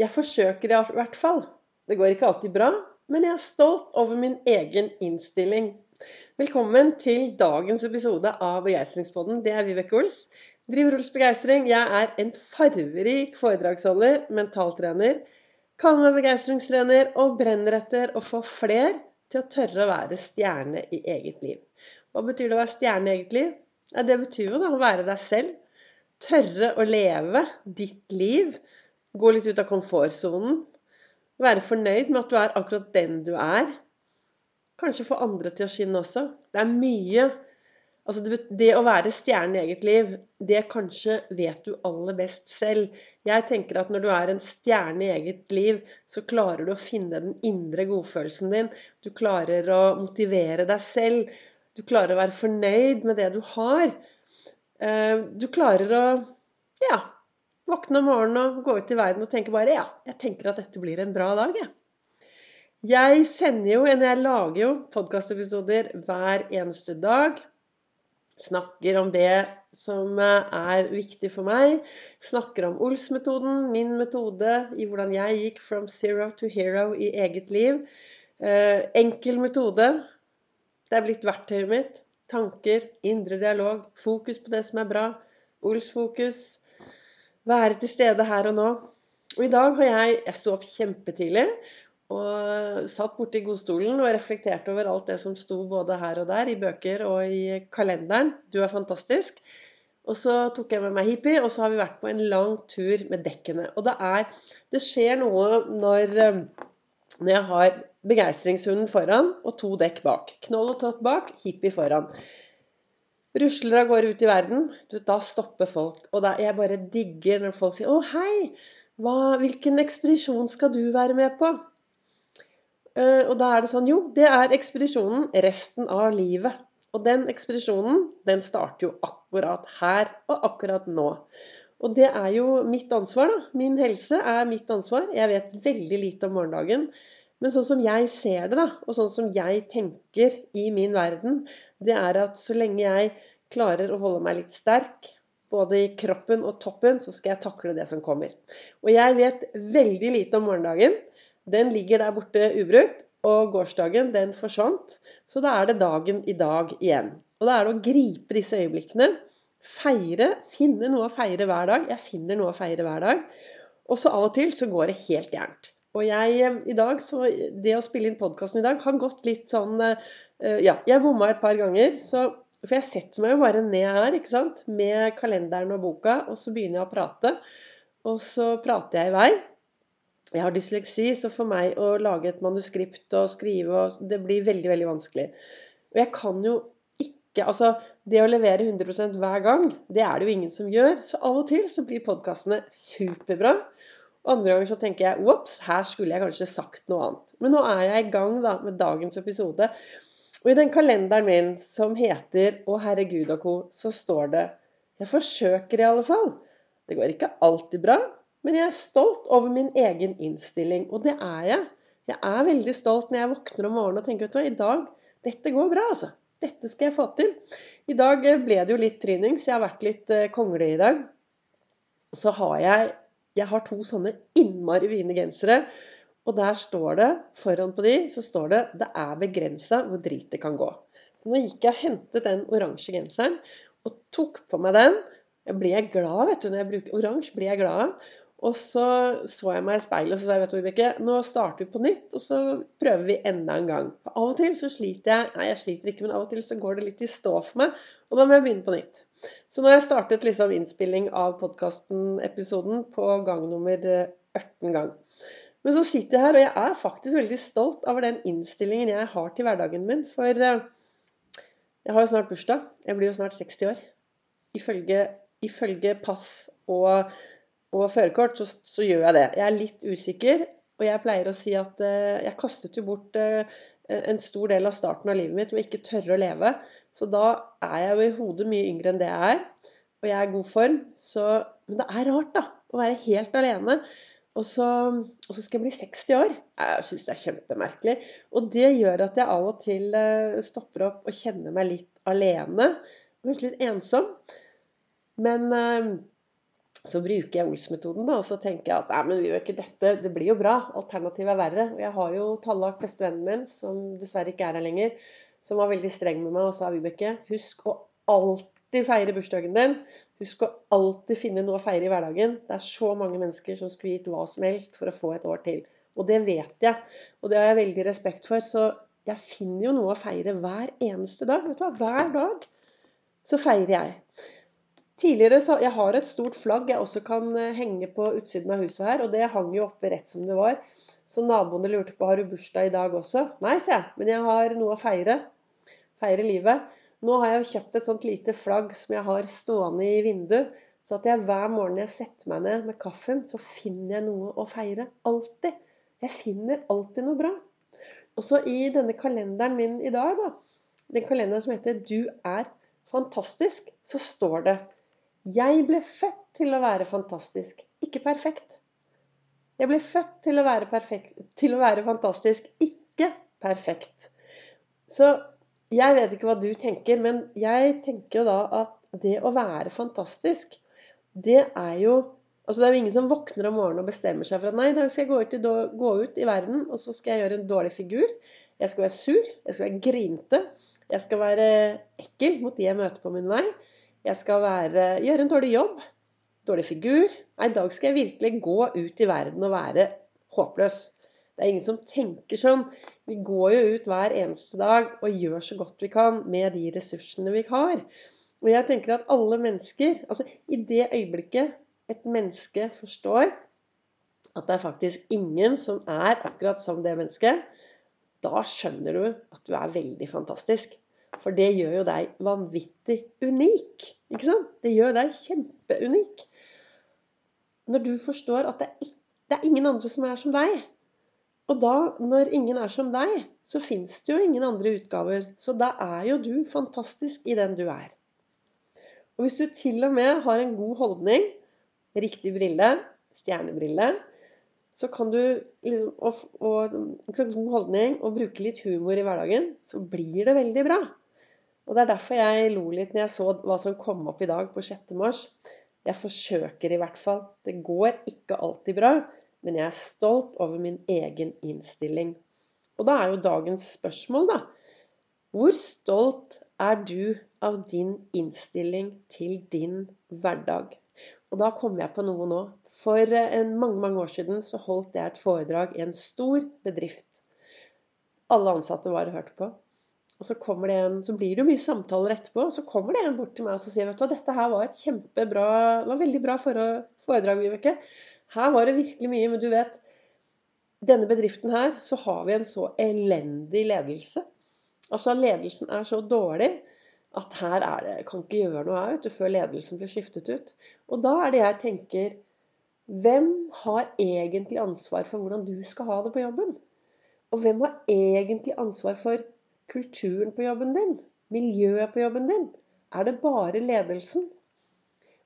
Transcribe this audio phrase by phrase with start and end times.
[0.00, 1.42] Jeg forsøker i hvert fall.
[1.84, 2.70] Det går ikke alltid bra,
[3.12, 5.74] men jeg er stolt over min egen innstilling.
[6.40, 9.42] Velkommen til dagens episode av Begeistringspodden.
[9.44, 10.22] Det er Vibeke Ols.
[10.72, 11.68] Driver Ols Begeistring.
[11.68, 15.20] Jeg er en farverik foredragsholder, mentaltrener,
[15.80, 18.96] kaller meg begeistringstrener og brenner etter å få fler
[19.28, 21.60] til å tørre å være stjerne i eget liv.
[22.14, 23.52] Hva betyr det å være stjerne i eget liv?
[23.92, 25.56] Det betyr jo da å være deg selv.
[26.24, 28.56] Tørre å leve ditt liv
[29.18, 30.64] Gå litt ut av komfortsonen.
[31.40, 33.70] Være fornøyd med at du er akkurat den du er.
[34.80, 36.26] Kanskje få andre til å skinne også.
[36.52, 37.30] Det er mye
[38.08, 42.48] Altså det, det, å være stjernen i eget liv, det kanskje vet du aller best
[42.50, 42.96] selv.
[43.28, 45.78] Jeg tenker at når du er en stjerne i eget liv,
[46.10, 48.72] så klarer du å finne den indre godfølelsen din.
[49.04, 51.30] Du klarer å motivere deg selv.
[51.76, 53.92] Du klarer å være fornøyd med det du har.
[54.80, 56.04] Eh, du klarer å
[56.82, 56.98] ja,
[57.70, 60.58] Våkne om morgenen og gå ut i verden og tenke bare ja, jeg tenker at
[60.58, 61.70] dette blir en bra dag, jeg.
[62.90, 67.36] Jeg sender jo, eller jeg lager jo podkastepisoder hver eneste dag.
[68.40, 69.44] Snakker om det
[69.76, 71.82] som er viktig for meg.
[72.24, 77.52] Snakker om Ols-metoden, min metode i hvordan jeg gikk from zero to hero i eget
[77.52, 77.82] liv.
[78.40, 79.90] Eh, enkel metode.
[80.88, 82.00] Det er blitt verktøyet mitt.
[82.32, 85.06] Tanker, indre dialog, fokus på det som er bra.
[85.60, 86.40] Ols-fokus.
[87.50, 88.70] Være til stede her og nå.
[89.38, 91.46] Og i dag har jeg Jeg sto opp kjempetidlig
[92.10, 96.48] og satt borti godstolen og reflekterte over alt det som sto både her og der,
[96.50, 98.32] i bøker og i kalenderen.
[98.50, 99.38] Du er fantastisk.
[100.10, 102.56] Og så tok jeg med meg hippie, og så har vi vært på en lang
[102.72, 103.68] tur med dekkene.
[103.76, 104.26] Og det er
[104.72, 106.16] Det skjer noe når,
[107.20, 110.34] når jeg har begeistringshunden foran og to dekk bak.
[110.48, 112.08] Knoll og tott bak, hippie foran
[113.38, 114.68] rusler av gårde ut i verden,
[115.06, 116.02] da stopper folk.
[116.12, 118.54] Og da, jeg bare digger når folk sier 'Å, hei!
[119.00, 121.58] Hva, hvilken ekspedisjon skal du være med på?'
[122.98, 126.58] Uh, og da er det sånn Jo, det er ekspedisjonen resten av livet.
[126.90, 131.12] Og den ekspedisjonen, den starter jo akkurat her og akkurat nå.
[131.80, 133.46] Og det er jo mitt ansvar, da.
[133.56, 135.06] Min helse er mitt ansvar.
[135.14, 136.88] Jeg vet veldig lite om morgendagen.
[137.40, 141.44] Men sånn som jeg ser det, da, og sånn som jeg tenker i min verden,
[141.80, 143.14] det er at så lenge jeg
[143.50, 145.08] klarer å holde meg litt sterk,
[145.50, 148.34] både i kroppen og toppen, så skal jeg takle det som kommer.
[148.84, 150.94] Og jeg vet veldig lite om morgendagen.
[151.50, 153.06] Den ligger der borte ubrukt.
[153.26, 154.94] Og gårsdagen, den forsvant.
[155.28, 157.10] Så da er det dagen i dag igjen.
[157.36, 159.10] Og da er det å gripe disse øyeblikkene.
[159.60, 160.30] Feire.
[160.48, 161.84] Finne noe å feire hver dag.
[161.92, 163.26] Jeg finner noe å feire hver dag.
[163.92, 165.74] Og så av og til så går det helt gærent.
[165.96, 167.24] Og jeg eh, i dag, så
[167.64, 169.98] det å spille inn podkasten i dag har gått litt sånn eh,
[170.62, 171.96] Ja, jeg bomma et par ganger.
[171.98, 172.28] Så,
[172.62, 176.38] for jeg setter meg jo bare ned her ikke sant, med kalenderen og boka, og
[176.38, 177.36] så begynner jeg å prate.
[178.08, 179.30] Og så prater jeg i vei.
[180.30, 184.68] Jeg har dysleksi, så for meg å lage et manuskript og skrive Det blir veldig,
[184.70, 185.30] veldig vanskelig.
[185.90, 186.60] Og jeg kan jo
[187.02, 187.76] ikke Altså,
[188.10, 190.96] det å levere 100% hver gang, det er det jo ingen som gjør.
[191.06, 193.52] Så av og til så blir podkastene superbra.
[194.28, 197.34] Andre ganger så tenker jeg ops, her skulle jeg kanskje sagt noe annet.
[197.40, 199.70] Men nå er jeg i gang da, med dagens episode.
[200.40, 204.46] Og i den kalenderen min som heter Å herregud og co., så står det
[205.00, 206.34] Jeg forsøker i alle fall.
[206.88, 207.96] Det går ikke alltid bra,
[208.44, 210.88] men jeg er stolt over min egen innstilling.
[210.90, 211.66] Og det er jeg.
[212.10, 214.88] Jeg er veldig stolt når jeg våkner om morgenen og tenker vet i dag
[215.24, 216.08] Dette går bra, altså.
[216.40, 217.34] Dette skal jeg få til.
[217.92, 220.78] I dag ble det jo litt tryning, så jeg har vært litt eh, kongle i
[220.80, 221.02] dag.
[222.16, 222.86] Så har jeg
[223.40, 225.62] jeg har to sånne innmari fine gensere.
[226.28, 230.30] Og der står det, foran på de, så står det 'Det er begrensa hvor drit
[230.30, 230.74] det kan gå'.
[231.16, 233.38] Så nå gikk jeg og hentet den oransje genseren
[233.84, 235.00] og tok på meg den.
[235.46, 236.50] Jeg blir glad, vet du.
[236.50, 237.92] Når jeg bruker oransje, blir jeg glad.
[238.40, 238.84] Og så
[239.28, 241.72] så jeg meg i speilet og så sa jeg, vet du, Vibeke, nå starter vi
[241.74, 242.38] på nytt, og så
[242.80, 243.90] prøver vi enda en gang.
[244.00, 246.40] For av og til så sliter jeg Nei, jeg sliter ikke, men av og til
[246.46, 247.76] så går det litt i stå for meg.
[248.08, 249.02] Og da må jeg begynne på nytt.
[249.52, 254.94] Så nå har jeg startet liksom innspilling av podkasten-episoden på gang nummer 18 gang.
[255.60, 259.08] Men så sitter jeg her, og jeg er faktisk veldig stolt over den innstillingen jeg
[259.12, 260.06] har til hverdagen min.
[260.08, 260.62] For eh,
[261.84, 262.64] jeg har jo snart bursdag.
[262.88, 263.82] Jeg blir jo snart 60 år.
[264.56, 265.02] Ifølge,
[265.44, 267.12] ifølge pass og
[267.76, 269.26] og førerkort, så, så, gjør jeg det.
[269.38, 270.46] Jeg er litt usikker,
[270.80, 273.42] og jeg pleier å si at uh, jeg kastet jo bort uh,
[273.90, 276.54] en stor del av starten av livet mitt ved ikke tørre å leve.
[276.94, 277.24] Så da
[277.66, 279.42] er jeg jo i hodet mye yngre enn det jeg er.
[280.00, 280.78] Og jeg er i god form.
[280.96, 281.24] Så,
[281.68, 282.44] men det er rart, da.
[282.70, 283.80] Å være helt alene.
[284.38, 286.36] Og så, og så skal jeg bli 60 år.
[286.62, 287.96] Jeg syns det er kjempemerkelig.
[288.38, 291.90] Og det gjør at jeg av og til uh, stopper opp og kjenner meg litt
[292.10, 292.70] alene.
[293.26, 294.06] Kanskje litt ensom.
[295.20, 295.50] Men
[296.80, 300.30] så bruker jeg Ols-metoden, og så tenker jeg at nei, men ikke dette det blir
[300.30, 300.54] jo bra.
[300.78, 301.66] Alternativet er verre.
[301.80, 304.94] Jeg har jo Tallak, bestevennen min, som dessverre ikke er her lenger,
[305.44, 307.76] som var veldig streng med meg og sa Vibeke, husk å
[308.10, 309.76] alltid feire bursdagen din.
[310.20, 312.38] Husk å alltid finne noe å feire i hverdagen.
[312.48, 315.28] Det er så mange mennesker som skulle gitt hva som helst for å få et
[315.28, 315.62] år til.
[316.00, 316.76] Og det vet jeg,
[317.20, 318.44] og det har jeg veldig respekt for.
[318.44, 318.68] Så
[319.08, 321.44] jeg finner jo noe å feire hver eneste dag.
[321.48, 321.72] Vet du hva?
[321.76, 322.44] Hver dag
[323.26, 323.96] så feirer jeg.
[325.00, 328.60] Tidligere så, Jeg har et stort flagg jeg også kan eh, henge på utsiden av
[328.60, 329.04] huset her.
[329.04, 330.58] Og det hang jo oppe rett som det var.
[331.08, 333.22] Så naboene lurte på har du bursdag i dag også.
[333.44, 333.86] Nei, sier jeg.
[333.96, 335.16] Men jeg har noe å feire.
[336.02, 336.66] Feire livet.
[337.00, 340.52] Nå har jeg jo kjøpt et sånt lite flagg som jeg har stående i vinduet.
[340.84, 344.34] Så at jeg hver morgen jeg setter meg ned med kaffen, så finner jeg noe
[344.36, 344.88] å feire.
[345.08, 345.56] Alltid.
[346.04, 347.30] Jeg finner alltid noe bra.
[348.18, 350.32] Og så i denne kalenderen min i dag, da,
[350.92, 352.48] den kalenderen som heter 'Du er
[352.92, 354.56] fantastisk', så står det
[355.28, 358.56] jeg ble født til å være fantastisk, ikke perfekt.
[359.60, 363.10] Jeg ble født til å være, perfekt, til å være fantastisk, ikke
[363.42, 364.08] perfekt.
[364.88, 365.12] Så
[365.70, 369.70] jeg vet ikke hva du tenker, men jeg tenker jo da at det å være
[369.72, 370.56] fantastisk,
[371.12, 372.00] det er jo
[372.50, 374.72] Altså Det er jo ingen som våkner om morgenen og bestemmer seg for at nei,
[374.74, 375.38] da skal jeg gå ut, i,
[375.78, 378.14] gå ut i verden, og så skal jeg gjøre en dårlig figur.
[378.58, 380.40] Jeg skal være sur, jeg skal være grinte,
[380.90, 381.46] jeg skal være
[382.02, 383.44] ekkel mot de jeg møter på min vei.
[384.04, 385.82] Jeg skal være, gjøre en dårlig jobb.
[386.48, 387.16] Dårlig figur.
[387.36, 389.90] Nei, i dag skal jeg virkelig gå ut i verden og være
[390.36, 390.78] håpløs.
[391.36, 392.64] Det er ingen som tenker sånn.
[393.08, 396.70] Vi går jo ut hver eneste dag og gjør så godt vi kan med de
[396.74, 397.84] ressursene vi har.
[398.40, 401.56] Og jeg tenker at alle mennesker Altså, i det øyeblikket
[401.92, 403.32] et menneske forstår
[404.36, 407.40] at det er faktisk ingen som er akkurat som det mennesket,
[408.22, 410.76] da skjønner du at du er veldig fantastisk.
[411.18, 413.88] For det gjør jo deg vanvittig unik.
[414.14, 414.50] Ikke sant?
[414.62, 416.26] Det gjør deg kjempeunik.
[417.70, 418.92] Når du forstår at det er,
[419.30, 420.54] det er ingen andre som er som deg.
[421.50, 425.26] Og da, når ingen er som deg, så fins det jo ingen andre utgaver.
[425.38, 427.90] Så da er jo du fantastisk i den du er.
[429.18, 431.26] Og hvis du til og med har en god holdning,
[431.98, 432.70] riktig brille,
[433.18, 433.90] stjernebrille,
[434.78, 435.18] så kan du
[435.66, 436.76] liksom, og, og,
[437.18, 440.78] god holdning og bruke litt humor i hverdagen, så blir det veldig bra.
[441.70, 444.26] Og Det er derfor jeg lo litt når jeg så hva som kom opp i
[444.26, 444.88] dag på 6.
[444.98, 445.20] mars.
[445.86, 447.20] Jeg forsøker i hvert fall.
[447.46, 448.90] Det går ikke alltid bra,
[449.46, 452.16] men jeg er stolt over min egen innstilling.
[452.74, 454.40] Og da er jo dagens spørsmål, da
[455.30, 460.74] Hvor stolt er du av din innstilling til din hverdag?
[461.30, 462.42] Og da kommer jeg på noe nå.
[462.66, 467.22] For en mange, mange år siden så holdt jeg et foredrag i en stor bedrift.
[468.26, 469.54] Alle ansatte var og hørte på.
[470.20, 473.06] Og så, det en, så blir det jo mye samtaler etterpå, og så kommer det
[473.06, 475.44] en bort til meg og sier vet du hva, dette her var et kjempebra,
[475.80, 477.72] det var veldig bra foredrag, Vibeke.
[478.34, 479.80] Her var det virkelig mye, men du vet
[480.84, 484.22] denne bedriften her, så har vi en så elendig ledelse.
[484.92, 486.50] Altså ledelsen er så dårlig
[487.18, 490.28] at her er det Kan ikke gjøre noe her vet du, før ledelsen blir skiftet
[490.30, 490.52] ut.
[490.90, 492.16] Og da er det jeg tenker
[492.90, 493.28] Hvem
[493.62, 496.56] har egentlig ansvar for hvordan du skal ha det på jobben?
[497.30, 499.22] Og hvem har egentlig ansvar for
[499.70, 500.98] kulturen på jobben din?
[501.30, 502.48] Miljøet på jobben din?
[502.94, 504.28] Er det bare ledelsen?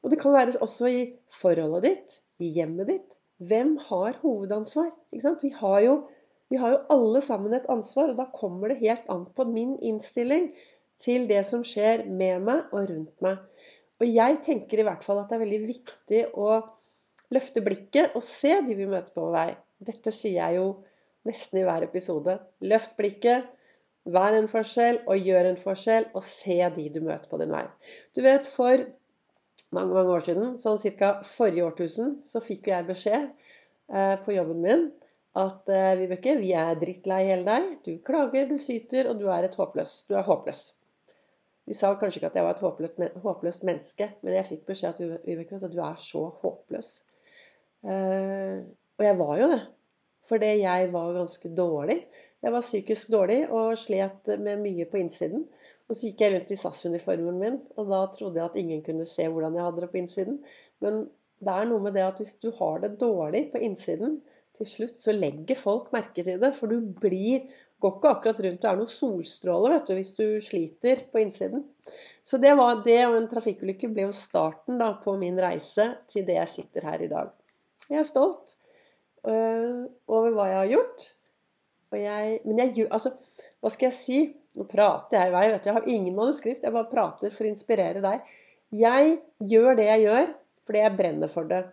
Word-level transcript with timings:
Og 0.05 0.13
det 0.13 0.21
kan 0.21 0.35
være 0.35 0.59
også 0.61 0.91
i 0.93 1.05
forholdet 1.33 1.87
ditt, 1.87 2.19
i 2.45 2.51
hjemmet 2.59 2.91
ditt. 2.93 3.17
Hvem 3.41 3.77
har 3.89 4.19
hovedansvar? 4.21 4.93
Vi 5.11 5.51
har, 5.61 5.79
jo, 5.81 5.95
vi 6.53 6.61
har 6.61 6.75
jo 6.75 6.83
alle 6.93 7.23
sammen 7.25 7.57
et 7.57 7.67
ansvar, 7.73 8.13
og 8.13 8.21
da 8.21 8.29
kommer 8.37 8.71
det 8.71 8.83
helt 8.83 9.09
an 9.09 9.25
på 9.35 9.49
min 9.49 9.79
innstilling 9.81 10.51
til 11.01 11.27
det 11.29 11.41
som 11.49 11.65
skjer 11.67 12.05
med 12.07 12.45
meg 12.45 12.69
og 12.71 12.91
rundt 12.91 13.25
meg. 13.25 13.41
Og 14.03 14.07
jeg 14.11 14.41
tenker 14.45 14.81
i 14.81 14.87
hvert 14.87 15.05
fall 15.07 15.23
at 15.23 15.31
det 15.31 15.39
er 15.39 15.45
veldig 15.47 15.63
viktig 15.67 16.23
å 16.37 16.61
løfte 17.35 17.63
blikket 17.65 18.15
og 18.15 18.25
se 18.27 18.53
de 18.67 18.77
vi 18.77 18.87
møter 18.91 19.15
på 19.17 19.31
vei. 19.33 19.55
Dette 19.81 20.13
sier 20.15 20.41
jeg 20.43 20.61
jo 20.61 20.69
nesten 21.29 21.61
i 21.61 21.67
hver 21.67 21.87
episode. 21.87 22.37
Løft 22.65 22.95
blikket, 22.99 23.49
Vær 24.05 24.37
en 24.37 24.49
forskjell 24.51 25.01
og 25.09 25.29
gjør 25.29 25.49
en 25.49 25.61
forskjell, 25.61 26.11
og 26.13 26.25
se 26.27 26.59
de 26.77 26.89
du 26.93 27.01
møter 27.05 27.31
på 27.31 27.41
din 27.41 27.55
vei. 27.55 27.65
Du 28.17 28.21
vet, 28.25 28.49
for 28.49 28.85
mange 29.75 29.97
mange 29.97 30.13
år 30.13 30.27
siden, 30.27 30.59
sånn 30.61 30.79
ca. 30.99 31.15
forrige 31.25 31.65
årtusen, 31.65 32.19
så 32.27 32.43
fikk 32.45 32.69
jeg 32.71 32.89
beskjed 32.91 33.25
eh, 33.25 34.17
på 34.25 34.37
jobben 34.37 34.61
min 34.65 34.85
at 35.41 35.73
eh, 35.73 35.95
Vibeke, 35.99 36.37
vi 36.39 36.53
er 36.55 36.77
drittlei 36.79 37.25
hele 37.31 37.47
deg. 37.49 37.71
Du 37.87 37.97
klager, 38.07 38.47
du 38.51 38.59
syter, 38.61 39.09
og 39.11 39.19
du 39.19 39.27
er 39.33 39.49
et 39.49 39.57
håpløs. 39.59 39.97
Du 40.11 40.15
er 40.19 40.27
håpløs. 40.27 40.67
De 41.65 41.75
sa 41.75 41.95
kanskje 41.99 42.21
ikke 42.21 42.29
at 42.29 42.39
jeg 42.39 42.47
var 42.47 42.59
et 42.59 42.63
håpløst, 42.63 43.01
håpløst 43.25 43.65
menneske, 43.67 44.11
men 44.23 44.37
jeg 44.37 44.49
fikk 44.51 44.67
beskjed 44.69 44.93
at 44.93 45.25
Vibeke, 45.25 45.59
at 45.59 45.73
du 45.73 45.81
er 45.81 45.97
så 46.03 46.27
håpløs. 46.43 46.93
Eh, 47.89 48.61
og 48.95 49.07
jeg 49.09 49.19
var 49.19 49.41
jo 49.41 49.51
det. 49.57 49.63
Fordi 50.25 50.53
jeg 50.63 50.93
var 50.93 51.17
ganske 51.19 51.51
dårlig. 51.57 51.99
Jeg 52.45 52.53
var 52.53 52.65
psykisk 52.65 53.11
dårlig 53.15 53.41
og 53.49 53.79
slet 53.81 54.29
med 54.43 54.61
mye 54.61 54.85
på 54.91 55.01
innsiden. 55.01 55.47
Og 55.89 55.97
så 55.97 56.09
gikk 56.09 56.23
jeg 56.25 56.35
rundt 56.35 56.53
i 56.53 56.59
SAS-uniformen 56.61 57.41
min, 57.41 57.59
og 57.77 57.91
da 57.91 58.05
trodde 58.13 58.41
jeg 58.41 58.47
at 58.51 58.61
ingen 58.61 58.81
kunne 58.85 59.05
se 59.09 59.27
hvordan 59.29 59.57
jeg 59.57 59.67
hadde 59.67 59.83
det 59.85 59.91
på 59.93 60.01
innsiden. 60.01 60.39
Men 60.85 61.03
det 61.45 61.57
er 61.57 61.69
noe 61.69 61.85
med 61.85 61.97
det 61.97 62.07
at 62.07 62.21
hvis 62.21 62.37
du 62.41 62.51
har 62.57 62.81
det 62.85 62.95
dårlig 63.01 63.47
på 63.53 63.61
innsiden, 63.65 64.19
til 64.55 64.69
slutt 64.71 65.01
så 65.03 65.13
legger 65.13 65.59
folk 65.59 65.91
merke 65.93 66.23
til 66.25 66.39
det. 66.41 66.53
For 66.57 66.71
du 66.71 66.79
blir 67.01 67.49
går 67.85 67.97
ikke 67.99 68.13
akkurat 68.15 68.43
rundt 68.47 68.65
og 68.65 68.71
er 68.71 68.79
noen 68.81 68.91
solstråler 68.91 69.75
vet 69.75 69.89
du, 69.89 69.95
hvis 69.99 70.13
du 70.17 70.27
sliter 70.45 71.03
på 71.13 71.21
innsiden. 71.21 71.67
Så 72.25 72.39
det, 72.41 72.55
var, 72.57 72.79
det 72.87 73.01
og 73.11 73.19
en 73.19 73.29
trafikkulykke 73.29 73.91
ble 73.93 74.07
jo 74.07 74.15
starten 74.17 74.79
da, 74.81 74.95
på 75.05 75.17
min 75.21 75.37
reise 75.41 75.91
til 76.09 76.25
det 76.29 76.39
jeg 76.39 76.53
sitter 76.53 76.89
her 76.89 77.05
i 77.05 77.11
dag. 77.11 77.35
Jeg 77.91 78.01
er 78.01 78.09
stolt 78.09 78.57
øh, 79.29 79.85
over 80.09 80.33
hva 80.33 80.49
jeg 80.49 80.61
har 80.63 80.73
gjort. 80.73 81.11
Jeg, 81.99 82.41
men 82.45 82.61
jeg 82.63 82.89
Altså, 82.91 83.15
hva 83.61 83.73
skal 83.73 83.91
jeg 83.91 83.99
si? 83.99 84.19
Nå 84.55 84.67
prater 84.71 85.19
jeg 85.19 85.31
i 85.31 85.35
vei. 85.35 85.45
Jeg 85.55 85.77
har 85.77 85.89
ingen 85.91 86.17
manuskript. 86.17 86.63
Jeg 86.63 86.75
bare 86.75 86.91
prater 86.91 87.33
for 87.35 87.47
å 87.47 87.51
inspirere 87.51 88.03
deg. 88.05 88.29
Jeg 88.75 89.17
gjør 89.51 89.79
det 89.79 89.89
jeg 89.91 90.05
gjør 90.09 90.29
fordi 90.65 90.81
jeg 90.81 90.97
brenner 90.97 91.31
for 91.31 91.49
det. 91.51 91.65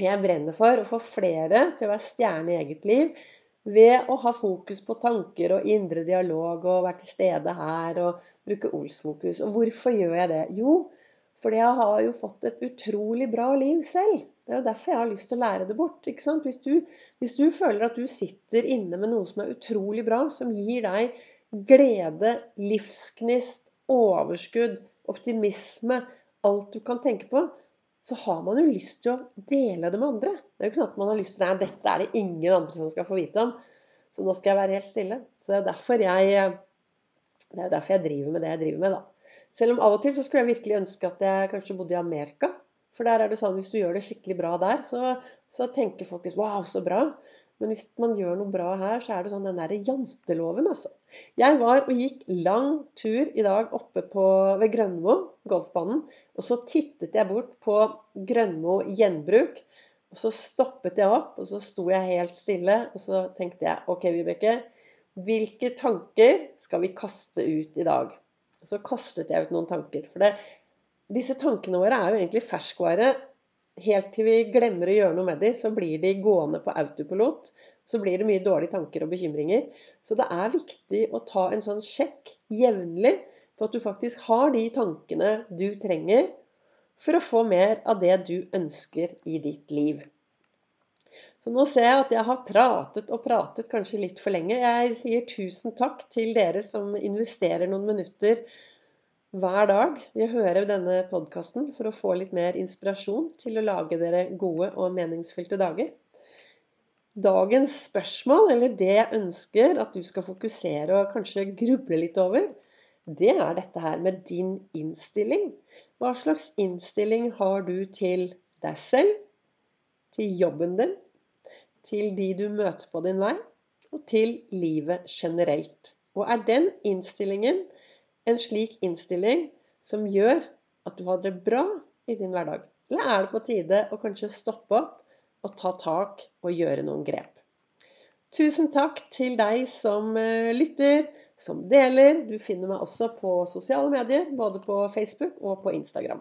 Jeg 0.00 0.22
brenner 0.22 0.56
for 0.56 0.80
å 0.80 0.86
få 0.86 0.98
flere 1.02 1.70
til 1.78 1.86
å 1.86 1.92
være 1.92 2.06
stjerne 2.06 2.54
i 2.54 2.58
eget 2.58 2.86
liv 2.88 3.12
ved 3.70 4.08
å 4.08 4.16
ha 4.22 4.32
fokus 4.34 4.80
på 4.86 4.96
tanker 5.02 5.56
og 5.56 5.66
indre 5.68 6.04
dialog 6.06 6.64
og 6.64 6.86
være 6.86 7.00
til 7.02 7.10
stede 7.10 7.54
her 7.54 8.00
og 8.02 8.22
bruke 8.46 8.70
Ols-fokus. 8.76 9.42
Og 9.44 9.52
hvorfor 9.54 9.94
gjør 9.94 10.16
jeg 10.22 10.30
det? 10.32 10.44
Jo, 10.56 10.76
fordi 11.40 11.60
jeg 11.60 11.78
har 11.80 11.96
jo 12.06 12.16
fått 12.16 12.48
et 12.48 12.62
utrolig 12.66 13.28
bra 13.32 13.50
liv 13.58 13.82
selv. 13.86 14.24
Det 14.50 14.56
er 14.56 14.62
jo 14.64 14.66
derfor 14.66 14.90
jeg 14.90 14.98
har 14.98 15.10
lyst 15.12 15.28
til 15.30 15.38
å 15.38 15.44
lære 15.44 15.66
det 15.68 15.74
bort. 15.78 16.06
ikke 16.10 16.24
sant? 16.24 16.42
Hvis 16.42 16.56
du, 16.64 16.72
hvis 17.22 17.36
du 17.38 17.44
føler 17.54 17.84
at 17.86 17.94
du 17.94 18.08
sitter 18.10 18.66
inne 18.66 18.98
med 18.98 19.12
noe 19.12 19.28
som 19.28 19.44
er 19.44 19.52
utrolig 19.52 20.02
bra, 20.08 20.24
som 20.34 20.50
gir 20.50 20.82
deg 20.82 21.20
glede, 21.70 22.32
livsgnist, 22.58 23.70
overskudd, 23.94 24.74
optimisme, 25.10 26.00
alt 26.50 26.74
du 26.74 26.80
kan 26.82 26.98
tenke 27.04 27.28
på, 27.30 27.44
så 28.02 28.18
har 28.24 28.42
man 28.42 28.58
jo 28.58 28.66
lyst 28.72 29.04
til 29.04 29.12
å 29.12 29.44
dele 29.52 29.86
det 29.86 30.00
med 30.02 30.08
andre. 30.16 30.32
Det 30.34 30.64
er 30.64 30.66
jo 30.66 30.72
ikke 30.72 30.80
sånn 30.80 30.90
at 30.90 30.98
man 31.04 31.12
har 31.12 31.20
lyst 31.20 31.38
til 31.38 31.46
Nei, 31.46 31.58
dette 31.60 31.92
er 31.92 32.02
det 32.02 32.22
ingen 32.24 32.56
andre 32.56 32.74
som 32.74 32.90
skal 32.90 33.06
få 33.06 33.18
vite 33.20 33.44
om. 33.44 33.52
Så 34.10 34.26
nå 34.26 34.34
skal 34.34 34.50
jeg 34.50 34.60
være 34.64 34.80
helt 34.80 34.90
stille. 34.90 35.20
Så 35.38 35.52
det 35.52 35.58
er 35.58 35.62
jo 35.62 35.68
derfor 35.68 36.02
jeg, 36.08 36.54
det 37.52 37.62
er 37.68 37.74
derfor 37.76 37.94
jeg 37.94 38.04
driver 38.08 38.34
med 38.34 38.42
det 38.42 38.50
jeg 38.56 38.62
driver 38.64 38.82
med, 38.82 38.98
da. 38.98 39.36
Selv 39.60 39.76
om 39.76 39.84
av 39.86 39.94
og 39.94 40.02
til 40.02 40.14
så 40.16 40.24
skulle 40.26 40.42
jeg 40.42 40.56
virkelig 40.56 40.80
ønske 40.80 41.06
at 41.06 41.22
jeg 41.22 41.52
kanskje 41.54 41.78
bodde 41.78 41.94
i 41.94 42.00
Amerika. 42.00 42.50
For 42.96 43.06
der 43.06 43.22
er 43.22 43.30
det 43.30 43.38
sånn 43.38 43.56
hvis 43.58 43.70
du 43.72 43.78
gjør 43.78 43.96
det 43.96 44.04
skikkelig 44.06 44.36
bra 44.40 44.54
der, 44.60 44.80
så, 44.86 45.16
så 45.50 45.68
tenker 45.74 46.08
folk 46.08 46.26
Wow, 46.36 46.64
så 46.66 46.82
bra. 46.84 47.04
Men 47.60 47.74
hvis 47.74 47.84
man 48.00 48.16
gjør 48.16 48.38
noe 48.40 48.52
bra 48.52 48.72
her, 48.80 49.02
så 49.04 49.14
er 49.14 49.24
det 49.24 49.34
sånn 49.34 49.44
den 49.44 49.58
derre 49.60 49.76
janteloven, 49.84 50.70
altså. 50.70 50.94
Jeg 51.36 51.58
var 51.60 51.82
og 51.82 51.90
gikk 51.92 52.22
lang 52.46 52.70
tur 52.96 53.28
i 53.28 53.44
dag 53.44 53.74
oppe 53.76 54.02
på, 54.08 54.24
ved 54.62 54.72
Grønmo, 54.72 55.16
golfbanen. 55.50 56.06
Og 56.38 56.46
så 56.46 56.62
tittet 56.64 57.18
jeg 57.18 57.28
bort 57.28 57.52
på 57.60 57.76
Grønmo 58.30 58.80
gjenbruk. 58.96 59.60
Og 60.10 60.18
så 60.18 60.32
stoppet 60.34 60.98
jeg 60.98 61.12
opp, 61.12 61.36
og 61.38 61.46
så 61.50 61.60
sto 61.62 61.84
jeg 61.92 62.14
helt 62.14 62.38
stille. 62.38 62.78
Og 62.94 63.02
så 63.02 63.26
tenkte 63.36 63.68
jeg 63.68 63.84
OK, 63.92 64.08
Vibeke. 64.16 64.56
Hvilke 65.20 65.74
tanker 65.76 66.46
skal 66.58 66.80
vi 66.86 66.94
kaste 66.96 67.44
ut 67.44 67.76
i 67.76 67.86
dag? 67.86 68.16
Og 68.60 68.72
så 68.72 68.80
kastet 68.84 69.30
jeg 69.32 69.46
ut 69.46 69.52
noen 69.52 69.68
tanker. 69.68 70.08
For 70.08 70.24
det, 70.24 70.32
disse 71.14 71.34
tankene 71.38 71.80
våre 71.82 71.98
er 71.98 72.12
jo 72.12 72.20
egentlig 72.20 72.44
ferskvare 72.46 73.10
helt 73.80 74.10
til 74.14 74.26
vi 74.26 74.36
glemmer 74.52 74.90
å 74.90 74.96
gjøre 74.96 75.16
noe 75.16 75.28
med 75.30 75.40
dem, 75.42 75.54
så 75.56 75.70
blir 75.74 76.00
de 76.02 76.14
gående 76.22 76.60
på 76.64 76.74
autopilot. 76.82 77.52
Så 77.88 77.98
blir 78.02 78.20
det 78.20 78.26
mye 78.28 78.42
dårlige 78.44 78.76
tanker 78.76 79.04
og 79.04 79.10
bekymringer. 79.10 79.64
Så 80.04 80.14
det 80.18 80.28
er 80.30 80.52
viktig 80.52 81.06
å 81.16 81.22
ta 81.26 81.48
en 81.50 81.64
sånn 81.64 81.82
sjekk 81.82 82.36
jevnlig 82.54 83.16
på 83.58 83.66
at 83.66 83.74
du 83.74 83.82
faktisk 83.82 84.22
har 84.28 84.52
de 84.54 84.62
tankene 84.74 85.32
du 85.50 85.68
trenger 85.82 86.30
for 87.00 87.16
å 87.16 87.24
få 87.24 87.42
mer 87.48 87.80
av 87.88 88.00
det 88.02 88.14
du 88.28 88.36
ønsker 88.56 89.16
i 89.26 89.40
ditt 89.42 89.72
liv. 89.74 90.04
Så 91.40 91.52
nå 91.52 91.64
ser 91.68 91.86
jeg 91.86 92.00
at 92.02 92.10
jeg 92.12 92.24
har 92.28 92.42
pratet 92.44 93.10
og 93.14 93.22
pratet 93.24 93.68
kanskje 93.72 94.02
litt 94.02 94.18
for 94.20 94.32
lenge. 94.34 94.58
Jeg 94.60 94.96
sier 94.98 95.24
tusen 95.28 95.72
takk 95.76 96.04
til 96.12 96.34
dere 96.36 96.60
som 96.64 96.92
investerer 96.96 97.70
noen 97.70 97.86
minutter 97.88 98.42
hver 99.30 99.66
dag 99.70 99.98
vil 100.18 100.30
høre 100.32 100.64
denne 100.66 101.04
podkasten 101.10 101.68
for 101.74 101.86
å 101.86 101.94
få 101.94 102.16
litt 102.18 102.32
mer 102.34 102.56
inspirasjon 102.58 103.28
til 103.38 103.60
å 103.60 103.62
lage 103.62 103.98
dere 104.00 104.24
gode 104.38 104.72
og 104.74 104.96
meningsfylte 104.96 105.58
dager. 105.60 105.92
Dagens 107.14 107.76
spørsmål, 107.86 108.50
eller 108.54 108.74
det 108.78 108.90
jeg 108.96 109.20
ønsker 109.20 109.78
at 109.82 109.94
du 109.94 110.02
skal 110.06 110.26
fokusere 110.26 110.98
og 110.98 111.12
kanskje 111.14 111.46
gruble 111.52 112.00
litt 112.02 112.18
over, 112.18 112.48
det 113.06 113.36
er 113.36 113.54
dette 113.54 113.82
her 113.82 114.02
med 114.02 114.22
din 114.26 114.56
innstilling. 114.74 115.50
Hva 116.02 116.12
slags 116.18 116.50
innstilling 116.58 117.30
har 117.38 117.66
du 117.66 117.84
til 117.94 118.32
deg 118.64 118.78
selv, 118.78 119.14
til 120.14 120.38
jobben 120.42 120.74
din, 120.78 120.94
til 121.86 122.14
de 122.18 122.32
du 122.38 122.48
møter 122.50 122.90
på 122.90 123.02
din 123.06 123.22
vei, 123.22 123.36
og 123.94 124.06
til 124.10 124.40
livet 124.54 125.06
generelt? 125.10 125.94
Og 126.18 126.26
er 126.26 126.42
den 126.46 126.70
innstillingen 126.86 127.62
en 128.28 128.38
slik 128.38 128.78
innstilling 128.84 129.48
som 129.84 130.06
gjør 130.08 130.42
at 130.88 130.96
du 130.98 131.06
har 131.08 131.20
det 131.24 131.36
bra 131.44 131.64
i 132.10 132.16
din 132.18 132.34
hverdag? 132.34 132.64
Eller 132.90 133.06
er 133.06 133.24
det 133.24 133.32
på 133.32 133.42
tide 133.46 133.84
å 133.92 134.00
kanskje 134.02 134.32
stoppe 134.32 134.80
opp 134.80 134.96
og 135.46 135.54
ta 135.56 135.72
tak 135.80 136.24
og 136.44 136.52
gjøre 136.52 136.84
noen 136.84 137.04
grep? 137.06 137.38
Tusen 138.34 138.68
takk 138.70 139.00
til 139.10 139.36
deg 139.38 139.64
som 139.70 140.12
eh, 140.18 140.52
lytter, 140.54 141.08
som 141.40 141.64
deler. 141.70 142.24
Du 142.28 142.36
finner 142.38 142.70
meg 142.70 142.82
også 142.84 143.10
på 143.18 143.40
sosiale 143.50 143.90
medier, 143.90 144.28
både 144.38 144.60
på 144.62 144.84
Facebook 144.92 145.40
og 145.40 145.64
på 145.64 145.74
Instagram. 145.74 146.20